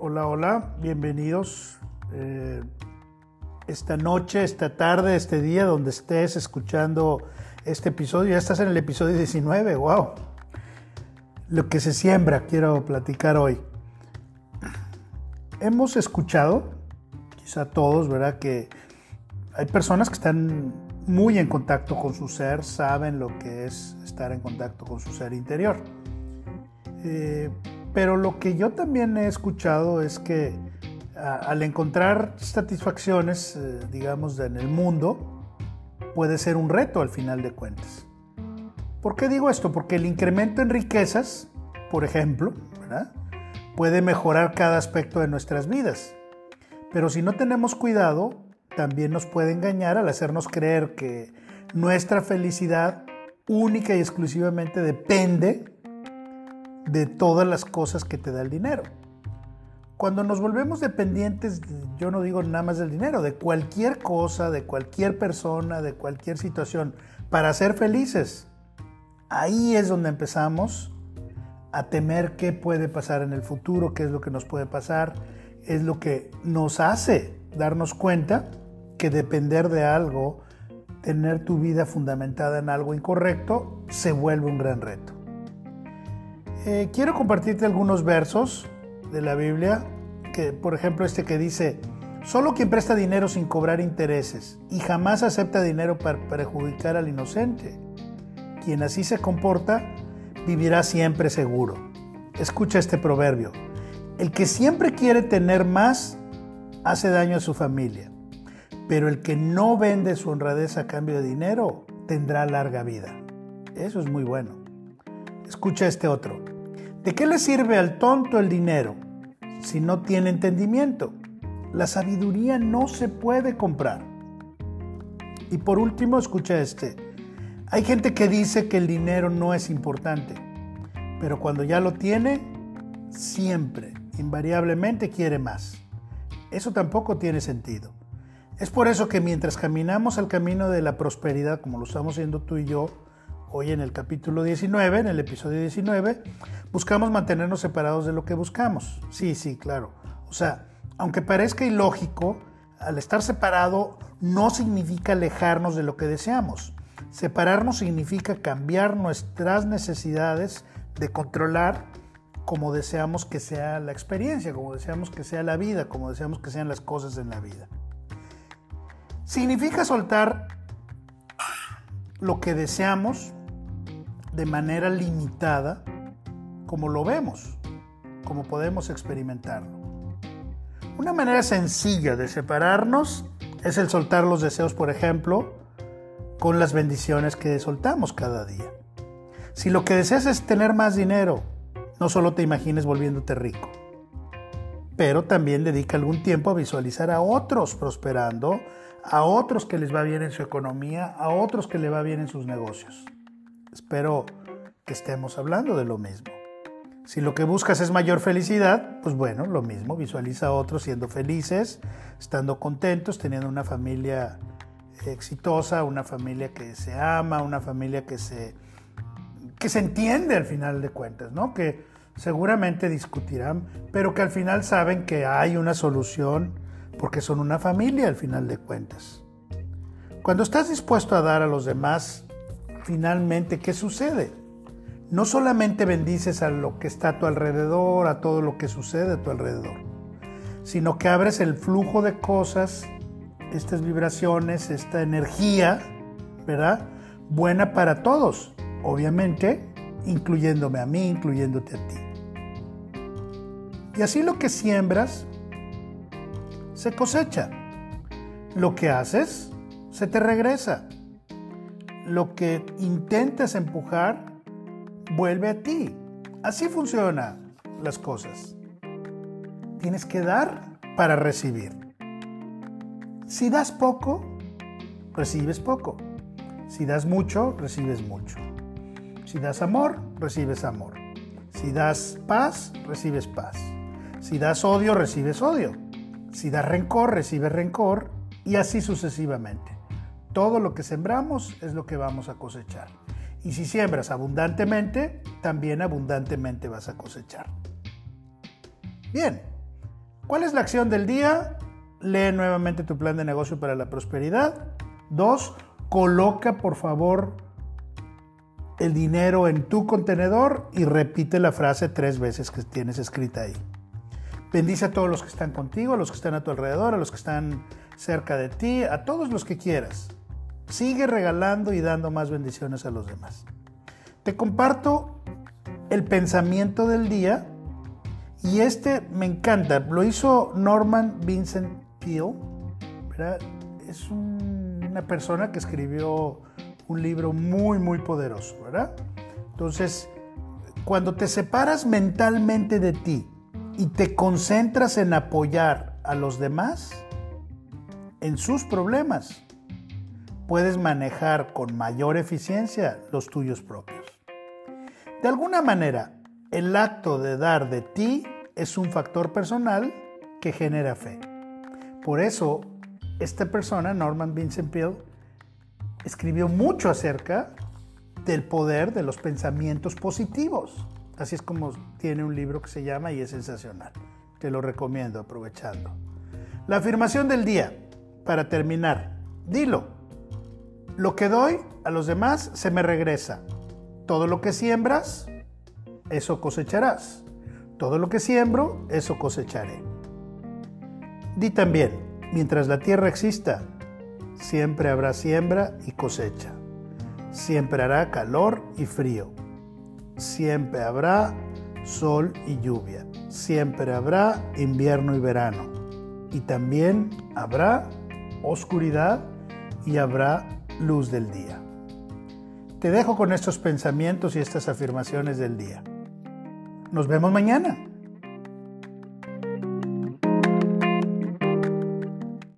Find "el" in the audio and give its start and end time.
8.68-8.76, 34.56-34.68, 39.96-40.06, 58.42-58.50, 73.32-73.42, 104.18-104.30, 109.08-109.22, 118.38-118.50, 128.76-128.86, 143.80-143.92, 145.06-145.20, 183.78-183.90, 241.40-241.54, 308.78-308.92, 325.90-326.04, 356.50-356.74